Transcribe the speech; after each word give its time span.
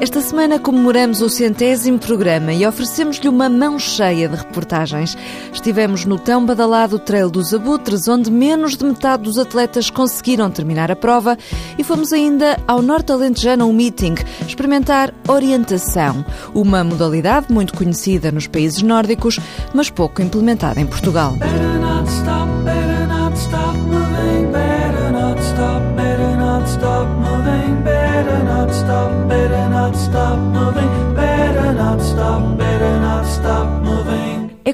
Esta 0.00 0.22
semana 0.22 0.58
comemoramos 0.58 1.20
o 1.20 1.28
centésimo 1.28 1.98
programa 1.98 2.54
e 2.54 2.66
oferecemos-lhe 2.66 3.28
uma 3.28 3.50
mão 3.50 3.78
cheia 3.78 4.30
de 4.30 4.34
reportagens. 4.34 5.14
Estivemos 5.52 6.06
no 6.06 6.18
tão 6.18 6.46
badalado 6.46 6.98
Trail 6.98 7.28
dos 7.28 7.52
Abutres, 7.52 8.08
onde 8.08 8.30
menos 8.30 8.78
de 8.78 8.84
metade 8.86 9.24
dos 9.24 9.36
atletas 9.36 9.90
conseguiram 9.90 10.50
terminar 10.50 10.90
a 10.90 10.96
prova, 10.96 11.36
e 11.76 11.84
fomos 11.84 12.14
ainda 12.14 12.58
ao 12.66 12.80
Norte 12.80 13.12
Alentejano 13.12 13.68
um 13.68 13.74
meeting, 13.74 14.14
experimentar 14.48 15.12
orientação, 15.28 16.24
uma 16.54 16.82
modalidade 16.82 17.52
muito 17.52 17.74
conhecida 17.74 18.32
nos 18.32 18.46
países 18.46 18.80
nórdicos, 18.80 19.38
mas 19.74 19.90
pouco 19.90 20.22
implementada 20.22 20.80
em 20.80 20.86
Portugal. 20.86 21.34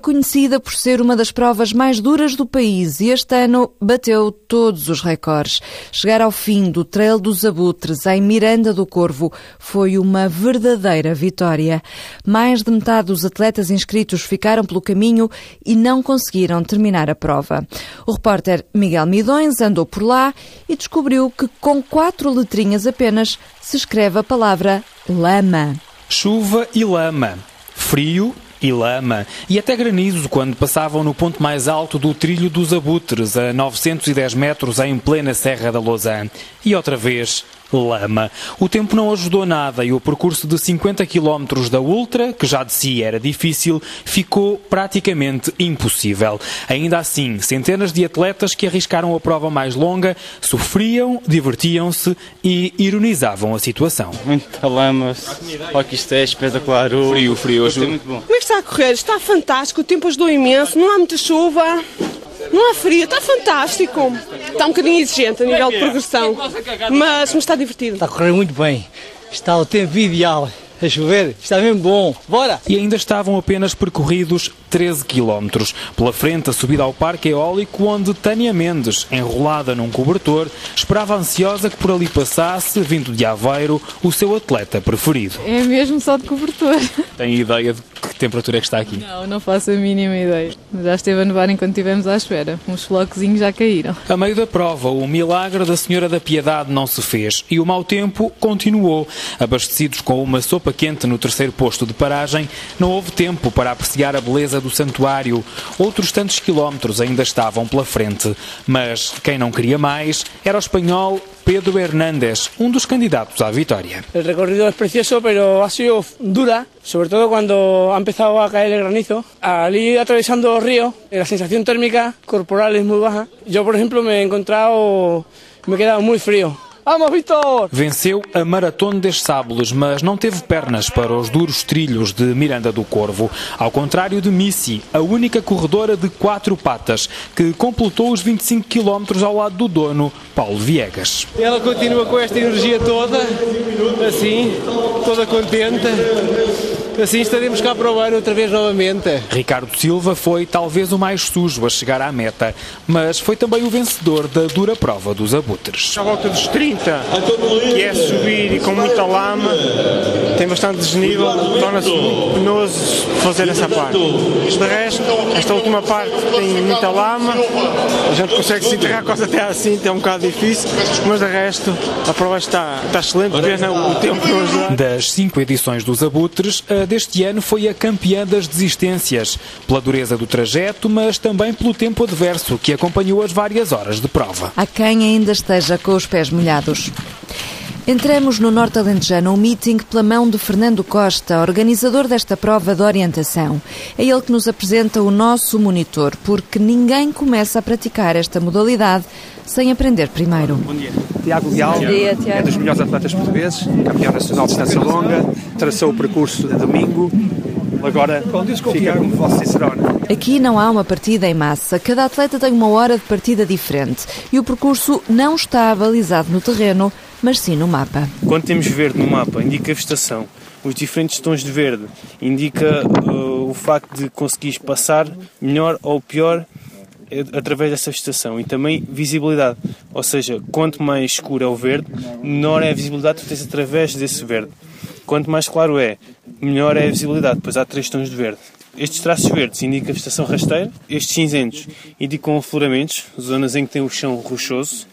Conhecida 0.06 0.60
por 0.60 0.73
ser 0.73 1.01
uma 1.01 1.16
das 1.16 1.33
provas 1.33 1.73
mais 1.73 1.98
duras 1.98 2.37
do 2.37 2.47
país 2.47 3.01
e 3.01 3.09
este 3.09 3.34
ano 3.34 3.73
bateu 3.83 4.30
todos 4.30 4.88
os 4.88 5.02
recordes. 5.02 5.60
Chegar 5.91 6.23
ao 6.23 6.30
fim 6.30 6.70
do 6.70 6.84
Trail 6.84 7.19
dos 7.19 7.45
Abutres 7.45 8.06
em 8.06 8.20
Miranda 8.20 8.73
do 8.73 8.87
Corvo 8.87 9.33
foi 9.59 9.98
uma 9.98 10.28
verdadeira 10.28 11.12
vitória. 11.12 11.83
Mais 12.24 12.62
de 12.62 12.70
metade 12.70 13.09
dos 13.09 13.24
atletas 13.24 13.69
inscritos 13.69 14.23
ficaram 14.23 14.64
pelo 14.64 14.80
caminho 14.80 15.28
e 15.64 15.74
não 15.74 16.00
conseguiram 16.00 16.62
terminar 16.62 17.11
a 17.11 17.16
prova. 17.16 17.66
O 18.06 18.12
repórter 18.12 18.64
Miguel 18.73 19.06
Midões 19.06 19.61
andou 19.61 19.84
por 19.84 20.05
lá 20.05 20.33
e 20.69 20.77
descobriu 20.77 21.33
que 21.36 21.50
com 21.61 21.83
quatro 21.83 22.30
letrinhas 22.33 22.86
apenas 22.86 23.41
se 23.61 23.77
escreve 23.77 24.20
a 24.20 24.23
palavra 24.23 24.84
lama. 25.09 25.75
Chuva 26.09 26.69
e 26.73 26.84
lama. 26.84 27.36
Frio 27.75 28.33
e 28.69 28.72
lama, 28.72 29.27
e 29.48 29.59
até 29.59 29.77
granizo 29.77 30.28
quando 30.28 30.56
passavam 30.56 31.05
no 31.05 31.14
ponto 31.14 31.42
mais 31.42 31.69
alto 31.69 31.98
do 31.98 32.12
Trilho 32.12 32.50
dos 32.50 32.73
Abutres, 32.73 33.36
a 33.36 33.53
910 33.53 34.34
metros 34.34 34.78
em 34.78 34.98
plena 34.98 35.34
Serra 35.34 35.70
da 35.70 35.81
Lausanne. 35.81 36.31
E 36.64 36.75
outra 36.75 36.97
vez, 36.97 37.45
lama. 37.72 38.31
O 38.59 38.69
tempo 38.69 38.95
não 38.95 39.12
ajudou 39.12 39.47
nada 39.47 39.84
e 39.84 39.92
o 39.92 40.00
percurso 40.00 40.47
de 40.47 40.59
50 40.59 41.05
km 41.06 41.69
da 41.70 41.81
Ultra, 41.81 42.33
que 42.33 42.47
já 42.47 42.62
de 42.62 42.73
si 42.73 43.03
era 43.03 43.19
difícil, 43.19 43.83
ficou 44.05 44.58
praticamente 44.58 45.53
impossível. 45.58 46.41
Ainda 46.69 46.98
assim, 46.98 47.39
centenas 47.41 47.92
de 47.92 48.05
atletas 48.05 48.55
que 48.55 48.67
arriscaram 48.67 49.14
a 49.14 49.20
prova 49.20 49.50
mais 49.50 49.75
longa 49.75 50.17
sofriam, 50.41 51.20
divertiam-se 51.27 52.17
e 52.42 52.73
ironizavam 52.78 53.55
a 53.55 53.58
situação. 53.58 54.11
Muita 54.25 54.67
lama, 54.67 55.14
olha 55.73 55.84
que 55.84 55.95
isto 55.95 56.12
é 56.12 56.23
espetacular. 56.25 56.92
O 56.92 57.11
frio, 57.11 57.36
frio, 57.36 57.64
hoje. 57.64 57.80
muito 57.80 58.06
bom. 58.06 58.20
Como 58.20 58.34
é 58.34 58.39
que 58.39 58.45
está 58.45 58.58
a 58.58 58.62
correr? 58.62 58.92
Está 58.92 59.19
fantástico, 59.19 59.80
o 59.80 59.84
tempo 59.84 60.08
ajudou 60.08 60.28
imenso, 60.30 60.78
não 60.78 60.95
há 60.95 60.98
muita 60.98 61.17
chuva. 61.17 61.83
Não 62.52 62.70
há 62.70 62.75
frio, 62.75 63.05
está 63.05 63.20
fantástico. 63.20 64.12
Está 64.50 64.66
um 64.66 64.69
bocadinho 64.69 65.00
exigente 65.00 65.42
a 65.42 65.47
nível 65.47 65.70
de 65.70 65.78
progressão, 65.78 66.36
mas, 66.91 67.33
mas 67.33 67.34
está 67.34 67.55
divertido. 67.55 67.94
Está 67.94 68.06
a 68.06 68.08
correr 68.08 68.33
muito 68.33 68.55
bem. 68.55 68.86
Está 69.30 69.56
o 69.56 69.66
tempo 69.66 69.97
ideal 69.98 70.48
a 70.83 70.89
chover, 70.89 71.34
está 71.42 71.58
mesmo 71.58 71.80
bom. 71.80 72.14
Bora! 72.28 72.61
E 72.69 72.77
ainda 72.77 72.97
estavam 72.97 73.36
apenas 73.36 73.74
percorridos 73.74 74.50
13 74.70 75.05
quilómetros. 75.05 75.74
Pela 75.97 76.12
frente, 76.12 76.50
a 76.50 76.52
subida 76.52 76.83
ao 76.83 76.92
parque 76.92 77.30
eólico, 77.30 77.84
onde 77.84 78.12
Tânia 78.12 78.52
Mendes, 78.52 79.06
enrolada 79.11 79.74
num 79.74 79.91
cobertor, 79.91 80.48
esperava 80.74 81.17
ansiosa 81.17 81.70
que 81.70 81.77
por 81.77 81.91
ali 81.91 82.08
passasse, 82.08 82.80
vindo 82.80 83.12
de 83.12 83.24
Aveiro, 83.24 83.80
o 84.02 84.12
seu 84.12 84.34
atleta 84.36 84.80
preferido. 84.80 85.39
É 85.47 85.62
mesmo 85.62 86.00
só 86.00 86.17
de 86.17 86.24
cobertor. 86.24 86.77
Tem 87.17 87.34
ideia 87.34 87.72
de 87.72 87.83
que 88.17 88.20
temperatura 88.20 88.56
é 88.56 88.61
que 88.61 88.67
está 88.67 88.78
aqui? 88.78 88.97
Não, 88.97 89.27
não 89.27 89.39
faço 89.39 89.70
a 89.70 89.75
mínima 89.75 90.17
ideia. 90.17 90.50
Já 90.83 90.95
esteve 90.95 91.20
a 91.20 91.25
nevar 91.25 91.51
enquanto 91.51 91.70
estivemos 91.70 92.07
à 92.07 92.17
espera. 92.17 92.58
Uns 92.67 92.85
floquezinhos 92.85 93.40
já 93.40 93.52
caíram. 93.52 93.95
A 94.08 94.17
meio 94.17 94.35
da 94.35 94.46
prova, 94.46 94.89
o 94.89 95.07
milagre 95.07 95.64
da 95.67 95.77
Senhora 95.77 96.08
da 96.08 96.18
Piedade 96.18 96.73
não 96.73 96.86
se 96.86 97.02
fez 97.02 97.45
e 97.51 97.61
o 97.61 97.67
mau 97.67 97.85
tempo 97.85 98.33
continuou. 98.40 99.07
Abastecidos 99.39 100.01
com 100.01 100.23
uma 100.23 100.40
sopa 100.40 100.73
quente 100.73 101.07
no 101.07 101.18
terceiro 101.18 101.52
posto 101.52 101.85
de 101.85 101.92
paragem, 101.92 102.48
não 102.80 102.90
houve 102.90 103.13
tempo 103.13 103.51
para 103.51 103.70
apreciar 103.70 104.17
a 104.17 104.20
beleza 104.20 104.61
do 104.61 104.70
santuário. 104.70 105.45
Outros 105.79 106.11
tantos 106.11 106.40
quilómetros 106.40 107.01
ainda 107.01 107.23
estavam 107.23 107.67
pela 107.67 107.85
frente. 107.85 108.35
Mas 108.67 109.13
quem 109.23 109.36
não 109.36 109.52
queria 109.52 109.77
mais 109.77 110.24
era 110.42 110.57
o 110.57 110.58
espanhol 110.58 111.20
Pedro 111.46 111.79
Hernández, 111.79 112.51
um 112.58 112.73
dos 112.73 112.84
candidatos 112.84 113.40
à 113.40 113.52
vitória. 113.52 114.02
O 114.12 114.20
recorrido 114.20 114.67
é 114.67 114.73
precioso, 114.73 115.20
mas 115.23 115.36
ha 115.36 115.70
sido 115.70 116.05
dura, 116.18 116.67
sobre 116.83 117.08
todo 117.08 117.29
quando 117.29 117.92
ha 117.95 117.98
empezado 117.98 118.40
a 118.40 118.51
caer 118.51 118.73
el 118.73 118.80
granizo. 118.80 119.24
Ali 119.40 119.96
atravesando 119.96 120.52
o 120.52 120.58
río, 120.58 120.92
la 121.08 121.24
sensación 121.24 121.62
térmica 121.62 122.14
corporal 122.27 122.74
es 122.74 122.84
muy 122.84 122.98
baja. 122.98 123.29
Yo, 123.46 123.64
por 123.64 123.77
ejemplo, 123.77 124.02
me 124.02 124.18
he 124.18 124.23
encontrado, 124.23 125.24
me 125.68 125.77
he 125.77 125.79
quedado 125.79 126.01
muy 126.01 126.18
frío. 126.18 126.58
Vamos, 126.89 127.11
Vitor! 127.11 127.69
Venceu 127.73 128.23
a 128.32 128.44
Maratona 128.44 129.00
das 129.00 129.20
Sábulas, 129.20 129.73
mas 129.73 130.02
não 130.02 130.17
teve 130.17 130.41
pernas 130.44 130.88
para 130.88 131.12
os 131.12 131.29
duros 131.29 131.64
trilhos 131.64 132.12
de 132.12 132.23
Miranda 132.23 132.70
do 132.70 132.85
Corvo. 132.85 133.29
Ao 133.58 133.73
contrário 133.73 134.20
de 134.20 134.31
Missy, 134.31 134.81
a 134.93 135.00
única 135.00 135.43
corredora 135.43 135.96
de 135.96 136.08
quatro 136.08 136.56
patas, 136.56 137.08
que 137.35 137.52
completou 137.55 138.12
os 138.12 138.23
25 138.23 138.69
km 138.69 139.25
ao 139.25 139.35
lado 139.35 139.56
do 139.56 139.67
dono, 139.67 140.12
Paulo 140.32 140.58
Viegas. 140.58 141.26
Ela 141.37 141.58
continua 141.58 142.06
com 142.06 142.20
esta 142.20 142.38
energia 142.38 142.79
toda, 142.79 143.19
assim, 144.06 144.55
toda 145.05 145.26
contente. 145.26 145.88
Assim 147.02 147.20
estaremos 147.20 147.61
cá 147.61 147.75
para 147.75 147.93
o 147.93 147.99
ano 147.99 148.17
outra 148.17 148.32
vez 148.32 148.50
novamente. 148.50 149.23
Ricardo 149.31 149.69
Silva 149.76 150.14
foi 150.14 150.46
talvez 150.46 150.93
o 150.93 150.99
mais 150.99 151.23
sujo 151.23 151.67
a 151.67 151.69
chegar 151.69 152.00
à 152.00 152.11
meta, 152.11 152.55
mas 152.87 153.20
foi 153.20 153.37
também 153.37 153.62
o 153.64 153.70
vencedor 153.70 154.26
da 154.26 154.46
dura 154.46 154.75
prova 154.75 155.12
dos 155.12 155.34
abutres. 155.34 155.94
À 155.99 156.02
volta 156.02 156.31
dos 156.31 156.49
30, 156.49 157.02
que 157.75 157.82
é 157.82 157.93
subir 157.93 158.52
e 158.55 158.61
com 158.61 158.73
muita 158.73 159.05
lama, 159.05 159.50
tem 160.38 160.49
bastante 160.49 160.79
desnível, 160.79 161.26
torna-se 161.61 161.90
penoso 162.34 163.06
fazer 163.23 163.49
essa 163.49 163.69
parte. 163.69 163.99
De 163.99 164.67
resto, 164.67 165.02
esta 165.37 165.52
última 165.52 165.82
parte 165.82 166.12
tem 166.34 166.62
muita 166.62 166.88
lama, 166.88 167.34
a 168.11 168.14
gente 168.14 168.34
consegue 168.34 168.64
se 168.64 168.75
enterrar 168.75 169.05
quase 169.05 169.25
até 169.25 169.43
assim, 169.43 169.78
é 169.84 169.90
um 169.90 169.96
bocado 169.96 170.26
difícil, 170.26 170.70
mas 171.06 171.20
de 171.20 171.26
resto 171.26 171.76
a 172.08 172.14
prova 172.14 172.38
está, 172.38 172.81
está 172.87 173.00
excelente, 173.00 173.38
pena 173.38 173.70
o 173.70 173.94
tempo 173.96 174.26
não 174.26 174.40
ajudar. 174.43 174.76
Das 174.76 175.11
cinco 175.11 175.40
edições 175.43 175.84
dos 175.84 176.02
abutres, 176.02 176.64
a 176.70 176.86
deste 176.87 177.25
ano 177.25 177.43
foi 177.43 177.69
a 177.69 177.75
campeã 177.75 178.26
das 178.26 178.47
desistências, 178.47 179.38
pela 179.67 179.81
dureza 179.81 180.17
do 180.17 180.26
trajeto, 180.26 180.88
mas 180.88 181.19
também 181.19 181.52
pelo 181.52 181.75
tempo 181.75 182.05
adverso 182.05 182.58
que 182.58 182.73
acompanhou 182.73 183.23
as 183.23 183.32
várias 183.32 183.73
horas 183.73 184.00
de 184.00 184.08
prova. 184.08 184.52
Há 184.56 184.67
quem 184.67 185.05
ainda 185.05 185.32
esteja 185.32 185.76
com 185.76 185.94
os 185.94 186.06
pés 186.06 186.31
molhados. 186.31 186.91
Entramos 187.88 188.41
no 188.41 188.50
Norte 188.50 188.81
Alentejano 188.81 189.32
um 189.32 189.37
meeting 189.37 189.76
pela 189.76 190.02
mão 190.02 190.29
de 190.29 190.37
Fernando 190.38 190.82
Costa, 190.82 191.41
organizador 191.41 192.08
desta 192.08 192.37
prova 192.37 192.75
de 192.75 192.82
orientação. 192.82 193.62
É 193.97 194.05
ele 194.05 194.20
que 194.23 194.32
nos 194.32 194.49
apresenta 194.49 195.00
o 195.00 195.08
nosso 195.08 195.56
monitor, 195.56 196.14
porque 196.25 196.58
ninguém 196.58 197.12
começa 197.12 197.61
a 197.61 197.62
praticar 197.62 198.17
esta 198.17 198.41
modalidade 198.41 199.05
sem 199.44 199.70
aprender 199.70 200.08
primeiro. 200.08 200.56
Bom 200.56 200.75
dia. 200.75 200.91
Tiago 201.23 201.49
Leal 201.49 201.73
Bom 201.75 201.79
dia, 201.79 202.17
Tiago. 202.17 202.41
é 202.41 202.43
dos 202.43 202.56
melhores 202.56 202.81
atletas 202.81 203.14
portugueses, 203.14 203.62
campeão 203.85 204.12
nacional 204.12 204.46
de 204.46 204.55
distância 204.56 204.81
longa, 204.81 205.25
traçou 205.56 205.91
o 205.91 205.94
percurso 205.94 206.49
de 206.49 206.55
domingo, 206.56 207.08
agora 207.85 208.20
fica 208.73 208.96
como 208.96 209.11
vosso 209.11 209.38
cicerone. 209.38 209.81
Aqui 210.11 210.41
não 210.41 210.58
há 210.58 210.69
uma 210.69 210.85
partida 210.85 211.29
em 211.29 211.35
massa, 211.35 211.79
cada 211.79 212.05
atleta 212.05 212.38
tem 212.38 212.52
uma 212.52 212.69
hora 212.69 212.99
de 212.99 213.05
partida 213.05 213.46
diferente 213.46 214.06
e 214.32 214.41
o 214.41 214.44
percurso 214.44 215.00
não 215.08 215.37
está 215.37 215.73
balizado 215.75 216.32
no 216.32 216.41
terreno, 216.41 216.93
mas 217.26 217.41
sim 217.41 217.56
no 217.56 217.67
mapa. 217.67 218.09
Quando 218.25 218.44
temos 218.44 218.69
verde 218.69 219.00
no 219.00 219.11
mapa, 219.11 219.43
indica 219.43 219.73
a 219.73 219.75
vegetação. 219.75 220.28
Os 220.62 220.73
diferentes 220.76 221.19
tons 221.19 221.43
de 221.43 221.50
verde 221.50 221.84
indica 222.23 222.87
uh, 222.87 223.50
o 223.50 223.52
facto 223.52 223.96
de 223.96 224.08
conseguires 224.08 224.58
passar 224.58 225.08
melhor 225.40 225.76
ou 225.82 226.00
pior 226.00 226.46
eh, 227.11 227.25
através 227.32 227.73
dessa 227.73 227.90
vegetação 227.90 228.38
e 228.38 228.44
também 228.44 228.81
visibilidade, 228.88 229.58
ou 229.93 230.05
seja, 230.05 230.40
quanto 230.52 230.81
mais 230.81 231.14
escuro 231.14 231.43
é 231.43 231.49
o 231.49 231.56
verde, 231.56 231.88
menor 232.23 232.62
é 232.62 232.70
a 232.70 232.75
visibilidade 232.75 233.23
que 233.23 233.29
tens 233.29 233.43
através 233.43 233.93
desse 233.96 234.25
verde. 234.25 234.52
Quanto 235.05 235.29
mais 235.29 235.49
claro 235.49 235.81
é, 235.81 235.99
melhor 236.40 236.76
é 236.76 236.84
a 236.84 236.90
visibilidade, 236.90 237.40
pois 237.43 237.56
há 237.56 237.64
três 237.64 237.90
tons 237.90 238.08
de 238.08 238.14
verde. 238.14 238.38
Estes 238.79 239.00
traços 239.00 239.29
verdes 239.32 239.61
indicam 239.64 239.90
a 239.90 239.93
vegetação 239.94 240.25
rasteira, 240.26 240.70
estes 240.88 241.12
cinzentos 241.12 241.67
indicam 241.99 242.37
afloramentos, 242.37 243.02
zonas 243.20 243.56
em 243.56 243.67
que 243.67 243.72
tem 243.72 243.82
o 243.82 243.90
chão 243.90 244.14
rochoso. 244.14 244.87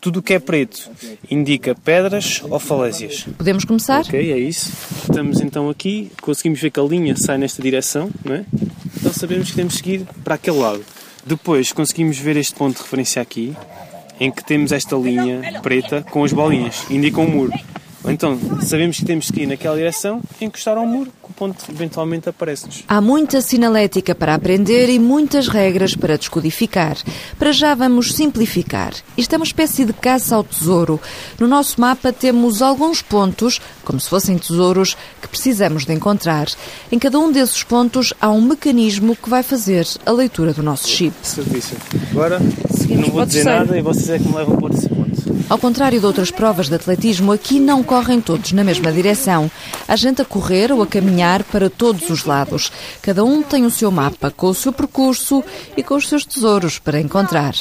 Tudo 0.00 0.20
o 0.20 0.22
que 0.22 0.34
é 0.34 0.38
preto 0.38 0.90
indica 1.28 1.74
pedras 1.74 2.40
ou 2.48 2.58
falésias. 2.60 3.26
Podemos 3.36 3.64
começar? 3.64 4.00
Ok, 4.02 4.32
é 4.32 4.38
isso. 4.38 4.72
Estamos 5.02 5.40
então 5.40 5.68
aqui, 5.68 6.10
conseguimos 6.22 6.60
ver 6.60 6.70
que 6.70 6.78
a 6.78 6.84
linha 6.84 7.16
sai 7.16 7.36
nesta 7.36 7.60
direção, 7.60 8.10
não 8.24 8.36
é? 8.36 8.44
Então 8.96 9.12
sabemos 9.12 9.50
que 9.50 9.56
temos 9.56 9.74
que 9.74 9.78
seguir 9.78 10.06
para 10.22 10.36
aquele 10.36 10.58
lado. 10.58 10.84
Depois 11.26 11.72
conseguimos 11.72 12.16
ver 12.16 12.36
este 12.36 12.54
ponto 12.54 12.76
de 12.76 12.82
referência 12.82 13.20
aqui, 13.20 13.56
em 14.20 14.30
que 14.30 14.44
temos 14.44 14.70
esta 14.72 14.96
linha 14.96 15.60
preta 15.62 16.04
com 16.10 16.24
as 16.24 16.32
bolinhas, 16.32 16.84
indica 16.88 17.20
um 17.20 17.28
muro. 17.28 17.52
Então 18.06 18.38
sabemos 18.62 18.98
que 18.98 19.04
temos 19.04 19.30
que 19.30 19.42
ir 19.42 19.46
naquela 19.46 19.76
direção, 19.76 20.22
encostar 20.40 20.76
ao 20.78 20.86
muro, 20.86 21.12
ponto 21.38 21.64
eventualmente 21.70 22.28
aparece-nos. 22.28 22.82
Há 22.88 23.00
muita 23.00 23.40
sinalética 23.40 24.14
para 24.14 24.34
aprender 24.34 24.90
e 24.90 24.98
muitas 24.98 25.46
regras 25.46 25.94
para 25.94 26.18
descodificar. 26.18 26.96
Para 27.38 27.52
já 27.52 27.74
vamos 27.74 28.14
simplificar. 28.14 28.92
Isto 29.16 29.34
é 29.34 29.36
uma 29.36 29.44
espécie 29.44 29.84
de 29.84 29.92
caça 29.92 30.34
ao 30.34 30.42
tesouro. 30.42 31.00
No 31.38 31.46
nosso 31.46 31.80
mapa 31.80 32.12
temos 32.12 32.60
alguns 32.60 33.00
pontos, 33.00 33.60
como 33.84 34.00
se 34.00 34.08
fossem 34.08 34.36
tesouros, 34.36 34.96
que 35.22 35.28
precisamos 35.28 35.84
de 35.84 35.92
encontrar. 35.92 36.48
Em 36.90 36.98
cada 36.98 37.18
um 37.18 37.30
desses 37.30 37.62
pontos 37.62 38.12
há 38.20 38.30
um 38.30 38.42
mecanismo 38.42 39.14
que 39.14 39.30
vai 39.30 39.42
fazer 39.42 39.86
a 40.04 40.10
leitura 40.10 40.52
do 40.52 40.62
nosso 40.62 40.88
chip. 40.88 41.14
Certíssimo. 41.22 41.80
Agora, 42.10 42.40
não 42.40 43.10
vou 43.10 43.24
dizer 43.24 43.44
nada 43.44 43.78
e 43.78 43.82
vocês 43.82 44.10
é 44.10 44.18
que 44.18 44.26
me 44.26 44.34
levam 44.34 44.56
para 44.56 44.74
esse 44.74 44.88
ponto. 44.88 44.97
Ao 45.48 45.58
contrário 45.58 46.00
de 46.00 46.06
outras 46.06 46.30
provas 46.30 46.68
de 46.68 46.74
atletismo, 46.74 47.32
aqui 47.32 47.60
não 47.60 47.82
correm 47.82 48.20
todos 48.20 48.52
na 48.52 48.64
mesma 48.64 48.92
direção. 48.92 49.50
Há 49.86 49.96
gente 49.96 50.22
a 50.22 50.24
correr 50.24 50.72
ou 50.72 50.82
a 50.82 50.86
caminhar 50.86 51.42
para 51.44 51.70
todos 51.70 52.08
os 52.10 52.24
lados. 52.24 52.70
Cada 53.02 53.24
um 53.24 53.42
tem 53.42 53.64
o 53.64 53.70
seu 53.70 53.90
mapa, 53.90 54.30
com 54.30 54.48
o 54.48 54.54
seu 54.54 54.72
percurso 54.72 55.42
e 55.76 55.82
com 55.82 55.94
os 55.94 56.08
seus 56.08 56.24
tesouros 56.24 56.78
para 56.78 57.00
encontrar. 57.00 57.54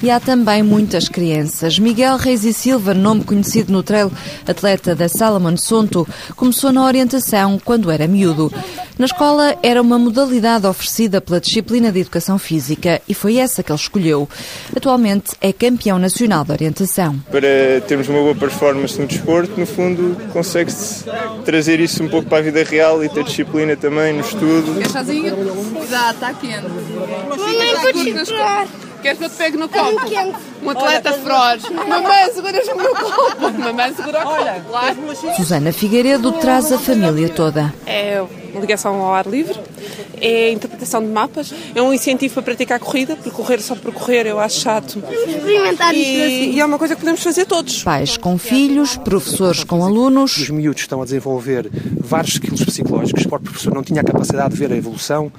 103, 0.00 0.02
103. 0.02 0.02
E 0.02 0.10
há 0.10 0.18
também 0.18 0.62
muitas 0.62 1.08
crianças. 1.08 1.78
Miguel 1.78 2.16
Reis 2.16 2.44
e 2.44 2.52
Silva, 2.52 2.94
nome 2.94 3.22
conhecido 3.22 3.72
no 3.72 3.82
trail, 3.82 4.10
atleta 4.46 4.94
da 4.94 5.08
Salomon 5.08 5.56
Sonto, 5.56 6.08
começou 6.34 6.72
na 6.72 6.84
orientação 6.84 7.60
quando 7.62 7.90
era 7.90 8.08
miúdo. 8.08 8.50
Na 8.98 9.06
escola 9.06 9.56
era 9.62 9.80
uma 9.80 9.98
modalidade 9.98 10.66
oferecida 10.66 11.20
pela 11.20 11.40
disciplina 11.40 11.92
de 11.92 12.00
Educação 12.00 12.38
Física 12.38 13.00
e 13.08 13.14
foi 13.14 13.36
essa 13.36 13.62
que 13.62 13.70
ele 13.70 13.78
escolheu. 13.78 14.28
Atualmente 14.74 15.32
é 15.40 15.52
campeão 15.52 15.98
nacional 15.98 16.44
de 16.44 16.52
orientação. 16.52 17.18
Para 17.30 17.80
termos 17.86 18.08
uma 18.08 18.20
boa 18.20 18.34
performance 18.34 18.98
no 18.98 19.06
desporto, 19.06 19.58
no 19.58 19.66
fundo, 19.66 20.16
consegue-se 20.32 21.04
trazer 21.44 21.80
isso 21.80 22.02
um 22.02 22.08
pouco 22.08 22.28
para 22.28 22.38
a 22.38 22.42
vida 22.42 22.62
real 22.64 23.04
e 23.04 23.08
ter 23.08 23.24
disciplina 23.24 23.76
também 23.76 24.14
no 24.14 24.20
estudo. 24.20 24.78
Quer 24.78 24.90
chazinho? 24.90 25.34
Já, 25.88 26.10
está 26.10 26.32
quente. 26.32 26.66
Podes 27.82 28.30
entrar. 28.30 28.68
Queres 29.02 29.18
que 29.18 29.24
eu 29.24 29.30
te 29.30 29.36
pegue 29.36 29.56
no 29.56 29.68
copo? 29.68 29.90
Um 30.62 30.70
atleta 30.70 31.12
feroz. 31.14 31.62
Mamãe, 31.70 32.32
seguras 32.32 32.68
o 32.68 32.76
meu 32.76 32.94
copo. 32.94 33.52
Mamãe, 33.58 33.94
segura 33.94 34.20
o 34.20 34.22
copo. 34.22 34.70
Lá. 34.70 34.94
Susana 35.36 35.72
Figueiredo 35.72 36.32
traz 36.32 36.70
a 36.72 36.78
família 36.78 37.28
toda. 37.30 37.72
É 37.86 38.22
ligação 38.58 38.94
ao 39.00 39.14
ar 39.14 39.26
livre, 39.26 39.58
é 40.20 40.46
a 40.46 40.52
interpretação 40.52 41.02
de 41.02 41.08
mapas, 41.08 41.52
é 41.74 41.80
um 41.80 41.92
incentivo 41.92 42.34
para 42.34 42.42
praticar 42.42 42.78
corrida, 42.78 43.16
porque 43.16 43.30
correr 43.30 43.60
só 43.60 43.74
por 43.74 43.92
correr 43.92 44.26
eu 44.26 44.38
acho 44.38 44.60
chato. 44.60 45.02
Experimentar 45.26 45.94
E, 45.94 46.22
assim. 46.22 46.52
e 46.52 46.60
é 46.60 46.64
uma 46.64 46.78
coisa 46.78 46.94
que 46.94 47.00
podemos 47.00 47.22
fazer 47.22 47.46
todos. 47.46 47.82
Pais 47.82 48.16
com 48.16 48.36
filhos, 48.38 48.96
professores 48.96 49.64
com 49.64 49.84
alunos. 49.84 50.36
Os 50.36 50.50
miúdos 50.50 50.82
estão 50.82 51.00
a 51.00 51.04
desenvolver 51.04 51.70
vários 51.98 52.34
skills 52.34 52.64
psicológicos. 52.64 53.24
O 53.24 53.28
próprio 53.28 53.50
professor 53.50 53.74
não 53.74 53.82
tinha 53.82 54.00
a 54.00 54.04
capacidade 54.04 54.54
de 54.54 54.56
ver 54.56 54.72
a 54.72 54.76
evolução 54.76 55.32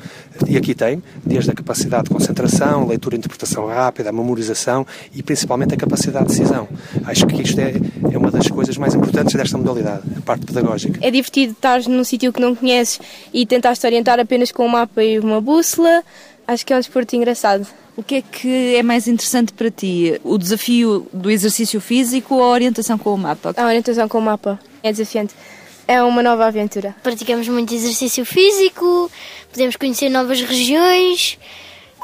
e 0.47 0.57
aqui 0.57 0.73
tem, 0.73 1.03
desde 1.25 1.51
a 1.51 1.53
capacidade 1.53 2.05
de 2.05 2.09
concentração, 2.09 2.87
leitura 2.87 3.15
e 3.15 3.19
interpretação 3.19 3.67
rápida, 3.67 4.09
a 4.09 4.13
memorização 4.13 4.85
e 5.13 5.21
principalmente 5.21 5.73
a 5.73 5.77
capacidade 5.77 6.27
de 6.27 6.37
decisão. 6.39 6.67
Acho 7.05 7.27
que 7.27 7.41
isto 7.41 7.59
é, 7.59 7.73
é 8.11 8.17
uma 8.17 8.31
das 8.31 8.47
coisas 8.47 8.77
mais 8.77 8.95
importantes 8.95 9.35
desta 9.35 9.57
modalidade, 9.57 10.01
a 10.17 10.21
parte 10.21 10.45
pedagógica. 10.45 10.99
É 11.01 11.11
divertido 11.11 11.53
estar 11.53 11.81
num 11.87 12.03
sítio 12.03 12.31
que 12.31 12.39
não 12.39 12.55
conheces 12.55 12.99
e 13.33 13.45
tentar 13.45 13.75
te 13.75 13.85
orientar 13.85 14.19
apenas 14.19 14.51
com 14.51 14.65
um 14.65 14.69
mapa 14.69 15.03
e 15.03 15.19
uma 15.19 15.41
bússola. 15.41 16.03
Acho 16.47 16.65
que 16.65 16.73
é 16.73 16.75
um 16.75 16.79
desporto 16.79 17.15
engraçado. 17.15 17.67
O 17.95 18.03
que 18.03 18.15
é 18.15 18.21
que 18.21 18.75
é 18.75 18.83
mais 18.83 19.07
interessante 19.07 19.53
para 19.53 19.69
ti? 19.69 20.19
O 20.23 20.37
desafio 20.37 21.07
do 21.11 21.29
exercício 21.29 21.79
físico 21.81 22.35
ou 22.35 22.43
a 22.43 22.47
orientação 22.47 22.97
com 22.97 23.13
o 23.13 23.17
mapa? 23.17 23.53
A 23.57 23.65
orientação 23.65 24.07
com 24.07 24.17
o 24.17 24.21
mapa 24.21 24.59
é 24.81 24.91
desafiante. 24.91 25.33
É 25.87 26.01
uma 26.01 26.23
nova 26.23 26.45
aventura. 26.45 26.95
Praticamos 27.03 27.47
muito 27.49 27.73
exercício 27.73 28.25
físico, 28.25 29.11
podemos 29.51 29.75
conhecer 29.75 30.09
novas 30.09 30.41
regiões. 30.41 31.37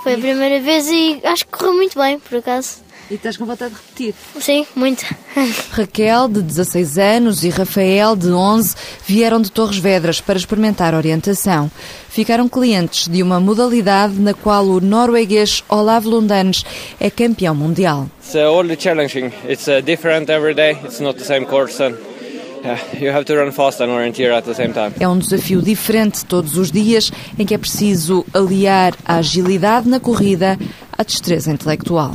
Foi 0.03 0.15
a 0.15 0.17
primeira 0.17 0.59
vez 0.59 0.87
e 0.89 1.19
acho 1.23 1.45
que 1.45 1.51
correu 1.51 1.73
muito 1.73 1.97
bem, 1.97 2.19
por 2.19 2.37
acaso. 2.37 2.86
E 3.09 3.13
estás 3.15 3.37
com 3.37 3.45
vontade 3.45 3.73
de 3.73 3.79
repetir? 3.79 4.13
Sim, 4.39 4.65
muito. 4.75 5.05
Raquel, 5.71 6.27
de 6.27 6.41
16 6.41 6.97
anos, 6.97 7.43
e 7.43 7.49
Rafael, 7.49 8.17
de 8.17 8.29
11, 8.29 8.75
vieram 9.05 9.41
de 9.41 9.49
Torres 9.49 9.77
Vedras 9.77 10.19
para 10.19 10.37
experimentar 10.37 10.93
orientação. 10.93 11.71
Ficaram 12.09 12.49
clientes 12.49 13.07
de 13.07 13.23
uma 13.23 13.39
modalidade 13.39 14.19
na 14.19 14.33
qual 14.33 14.65
o 14.65 14.81
norueguês 14.81 15.63
Olav 15.69 16.05
Lundanes 16.05 16.65
é 16.99 17.09
campeão 17.09 17.55
mundial. 17.55 18.09
It's 18.19 18.35
uh, 18.35 18.81
challenging. 18.81 19.31
It's 19.47 19.67
uh, 19.67 19.81
different 19.81 20.29
every 20.29 20.53
day. 20.53 20.77
It's 20.83 20.99
not 20.99 21.17
the 21.17 21.25
same 21.25 21.45
course, 21.45 21.81
and 21.81 21.95
yeah, 22.65 22.79
you 22.99 23.09
have 23.09 23.23
to 23.25 23.35
run 23.35 23.53
fast 23.53 23.81
and 23.81 23.89
orienteer 23.89 24.33
at 24.33 24.43
the 24.43 24.53
same 24.53 24.73
time. 24.73 24.91
É 24.99 25.07
um 25.07 25.17
desafio 25.17 25.61
diferente 25.61 26.25
todos 26.25 26.57
os 26.57 26.71
dias, 26.71 27.09
em 27.39 27.45
que 27.45 27.53
é 27.53 27.57
preciso 27.57 28.25
aliar 28.33 28.93
a 29.05 29.17
agilidade 29.17 29.87
na 29.87 29.99
corrida 29.99 30.59
à 30.97 31.03
destreza 31.03 31.51
intelectual. 31.51 32.13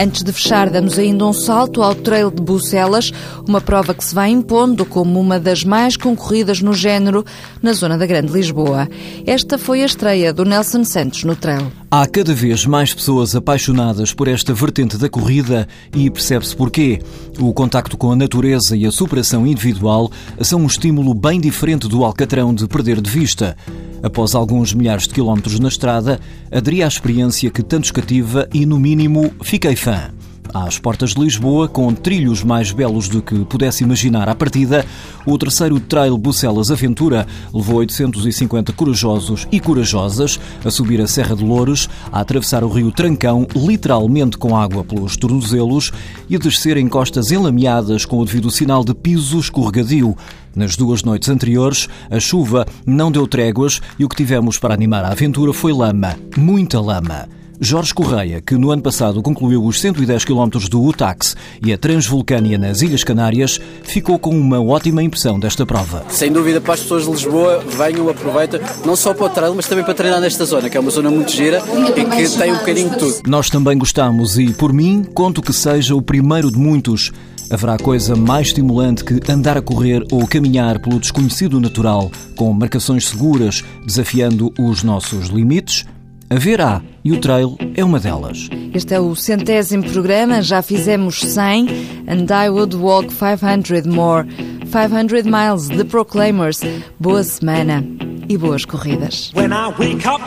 Antes 0.00 0.22
de 0.22 0.32
fechar, 0.32 0.70
damos 0.70 0.98
ainda 0.98 1.26
um 1.26 1.32
salto 1.34 1.82
ao 1.82 1.94
Trail 1.94 2.30
de 2.30 2.40
Bucelas, 2.40 3.12
uma 3.46 3.60
prova 3.60 3.92
que 3.92 4.02
se 4.02 4.14
vai 4.14 4.30
impondo 4.30 4.86
como 4.86 5.20
uma 5.20 5.38
das 5.38 5.62
mais 5.62 5.94
concorridas 5.94 6.62
no 6.62 6.72
género 6.72 7.22
na 7.62 7.74
zona 7.74 7.98
da 7.98 8.06
Grande 8.06 8.32
Lisboa. 8.32 8.88
Esta 9.26 9.58
foi 9.58 9.82
a 9.82 9.84
estreia 9.84 10.32
do 10.32 10.42
Nelson 10.42 10.84
Santos 10.84 11.22
no 11.24 11.36
Trail. 11.36 11.70
Há 11.90 12.06
cada 12.06 12.32
vez 12.32 12.64
mais 12.64 12.94
pessoas 12.94 13.36
apaixonadas 13.36 14.14
por 14.14 14.26
esta 14.26 14.54
vertente 14.54 14.96
da 14.96 15.10
corrida 15.10 15.68
e 15.94 16.08
percebe-se 16.08 16.56
porquê. 16.56 17.02
O 17.38 17.52
contacto 17.52 17.98
com 17.98 18.10
a 18.10 18.16
natureza 18.16 18.74
e 18.74 18.86
a 18.86 18.90
superação 18.90 19.46
individual 19.46 20.10
são 20.40 20.62
um 20.62 20.66
estímulo 20.66 21.12
bem 21.12 21.38
diferente 21.38 21.86
do 21.86 22.06
alcatrão 22.06 22.54
de 22.54 22.66
perder 22.66 23.02
de 23.02 23.10
vista. 23.10 23.54
Após 24.02 24.34
alguns 24.34 24.72
milhares 24.72 25.06
de 25.06 25.14
quilómetros 25.14 25.60
na 25.60 25.68
estrada, 25.68 26.20
aderi 26.50 26.82
à 26.82 26.86
experiência 26.86 27.50
que 27.50 27.62
tantos 27.62 27.90
cativa 27.90 28.48
e, 28.52 28.64
no 28.64 28.78
mínimo, 28.78 29.32
fiquei 29.42 29.76
fã. 29.76 30.10
Às 30.52 30.78
portas 30.78 31.14
de 31.14 31.20
Lisboa, 31.20 31.68
com 31.68 31.94
trilhos 31.94 32.42
mais 32.42 32.72
belos 32.72 33.08
do 33.08 33.22
que 33.22 33.44
pudesse 33.44 33.84
imaginar 33.84 34.28
à 34.28 34.34
partida, 34.34 34.84
o 35.24 35.38
terceiro 35.38 35.78
Trail 35.78 36.16
Bucelas 36.18 36.70
Aventura 36.70 37.26
levou 37.54 37.76
850 37.76 38.72
corajosos 38.72 39.46
e 39.52 39.60
corajosas 39.60 40.40
a 40.64 40.70
subir 40.70 41.00
a 41.00 41.06
Serra 41.06 41.36
de 41.36 41.44
Louros, 41.44 41.88
a 42.10 42.20
atravessar 42.20 42.64
o 42.64 42.68
rio 42.68 42.90
Trancão, 42.90 43.46
literalmente 43.54 44.36
com 44.36 44.56
água 44.56 44.82
pelos 44.82 45.16
tornozelos, 45.16 45.92
e 46.28 46.34
a 46.34 46.38
descer 46.38 46.76
em 46.76 46.88
costas 46.88 47.30
enlameadas 47.30 48.04
com 48.04 48.18
o 48.18 48.24
devido 48.24 48.50
sinal 48.50 48.84
de 48.84 48.94
piso 48.94 49.38
escorregadio. 49.38 50.16
Nas 50.54 50.76
duas 50.76 51.04
noites 51.04 51.28
anteriores, 51.28 51.88
a 52.10 52.18
chuva 52.18 52.66
não 52.84 53.12
deu 53.12 53.26
tréguas 53.26 53.80
e 53.98 54.04
o 54.04 54.08
que 54.08 54.16
tivemos 54.16 54.58
para 54.58 54.74
animar 54.74 55.04
a 55.04 55.12
aventura 55.12 55.52
foi 55.52 55.72
lama, 55.72 56.16
muita 56.36 56.80
lama. 56.80 57.39
Jorge 57.62 57.92
Correia, 57.92 58.40
que 58.40 58.56
no 58.56 58.70
ano 58.70 58.80
passado 58.80 59.20
concluiu 59.20 59.62
os 59.62 59.78
110 59.82 60.24
km 60.24 60.48
do 60.70 60.82
UTAX 60.82 61.36
e 61.62 61.74
a 61.74 61.76
Transvulcânia 61.76 62.56
nas 62.56 62.80
Ilhas 62.80 63.04
Canárias, 63.04 63.60
ficou 63.82 64.18
com 64.18 64.30
uma 64.30 64.58
ótima 64.58 65.02
impressão 65.02 65.38
desta 65.38 65.66
prova. 65.66 66.02
Sem 66.08 66.32
dúvida 66.32 66.58
para 66.58 66.72
as 66.72 66.80
pessoas 66.80 67.04
de 67.04 67.10
Lisboa, 67.10 67.62
venham, 67.76 68.08
aproveitem, 68.08 68.62
não 68.82 68.96
só 68.96 69.12
para 69.12 69.26
o 69.26 69.28
trail, 69.28 69.54
mas 69.54 69.66
também 69.66 69.84
para 69.84 69.92
treinar 69.92 70.22
nesta 70.22 70.46
zona, 70.46 70.70
que 70.70 70.76
é 70.78 70.80
uma 70.80 70.90
zona 70.90 71.10
muito 71.10 71.30
gira 71.32 71.62
e 71.98 72.04
que 72.06 72.38
tem 72.38 72.50
um 72.50 72.56
bocadinho 72.56 72.90
de 72.90 72.96
tudo. 72.96 73.20
Nós 73.26 73.50
também 73.50 73.76
gostamos 73.76 74.38
e, 74.38 74.54
por 74.54 74.72
mim, 74.72 75.04
conto 75.12 75.42
que 75.42 75.52
seja 75.52 75.94
o 75.94 76.00
primeiro 76.00 76.50
de 76.50 76.56
muitos. 76.56 77.12
Haverá 77.50 77.76
coisa 77.76 78.16
mais 78.16 78.46
estimulante 78.46 79.04
que 79.04 79.20
andar 79.30 79.58
a 79.58 79.62
correr 79.62 80.02
ou 80.10 80.26
caminhar 80.26 80.80
pelo 80.80 80.98
desconhecido 80.98 81.60
natural, 81.60 82.10
com 82.36 82.50
marcações 82.54 83.06
seguras, 83.06 83.62
desafiando 83.84 84.50
os 84.58 84.82
nossos 84.82 85.26
limites? 85.28 85.84
Haverá, 86.32 86.80
e 87.04 87.10
o 87.10 87.20
trail 87.20 87.58
é 87.74 87.84
uma 87.84 87.98
delas. 87.98 88.48
Este 88.72 88.94
é 88.94 89.00
o 89.00 89.16
centésimo 89.16 89.82
programa, 89.82 90.40
já 90.40 90.62
fizemos 90.62 91.20
100 91.20 91.66
and 92.06 92.26
I 92.32 92.48
would 92.48 92.76
walk 92.76 93.12
500 93.12 93.84
more. 93.86 94.24
500 94.70 95.24
miles, 95.24 95.68
The 95.68 95.82
Proclaimers. 95.82 96.60
Boa 97.00 97.24
semana 97.24 97.84
e 98.28 98.38
boas 98.38 98.64
corridas. 98.64 99.32
When 99.34 99.50
I 99.50 99.74
wake 99.76 100.06
up, 100.06 100.22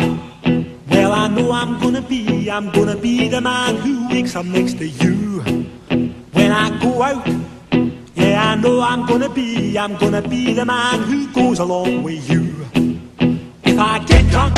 well, 0.91 1.13
I 1.13 1.29
know 1.29 1.53
I'm 1.53 1.79
gonna 1.79 2.01
be, 2.01 2.49
I'm 2.49 2.69
gonna 2.71 2.97
be 2.97 3.29
the 3.29 3.39
man 3.39 3.77
who 3.77 4.09
wakes 4.09 4.35
up 4.35 4.45
next 4.45 4.77
to 4.79 4.85
you. 4.85 5.41
When 6.33 6.51
I 6.51 6.69
go 6.81 7.01
out, 7.01 7.25
yeah, 8.17 8.51
I 8.51 8.55
know 8.57 8.81
I'm 8.81 9.05
gonna 9.05 9.29
be, 9.29 9.77
I'm 9.77 9.95
gonna 9.95 10.21
be 10.21 10.53
the 10.53 10.65
man 10.65 10.99
who 11.03 11.31
goes 11.31 11.59
along 11.59 12.03
with 12.03 12.29
you. 12.29 12.53
If 13.63 13.79
I 13.79 13.99
get 13.99 14.29
drunk, 14.31 14.57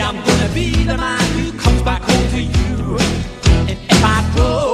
I'm 0.00 0.16
gonna 0.16 0.52
be 0.52 0.84
the 0.84 0.96
man 0.96 1.22
who 1.38 1.56
comes 1.56 1.80
back 1.82 2.02
home 2.02 2.28
to 2.30 2.42
you. 2.42 2.98
And 3.68 3.70
if 3.70 4.04
I 4.04 4.32
go. 4.36 4.73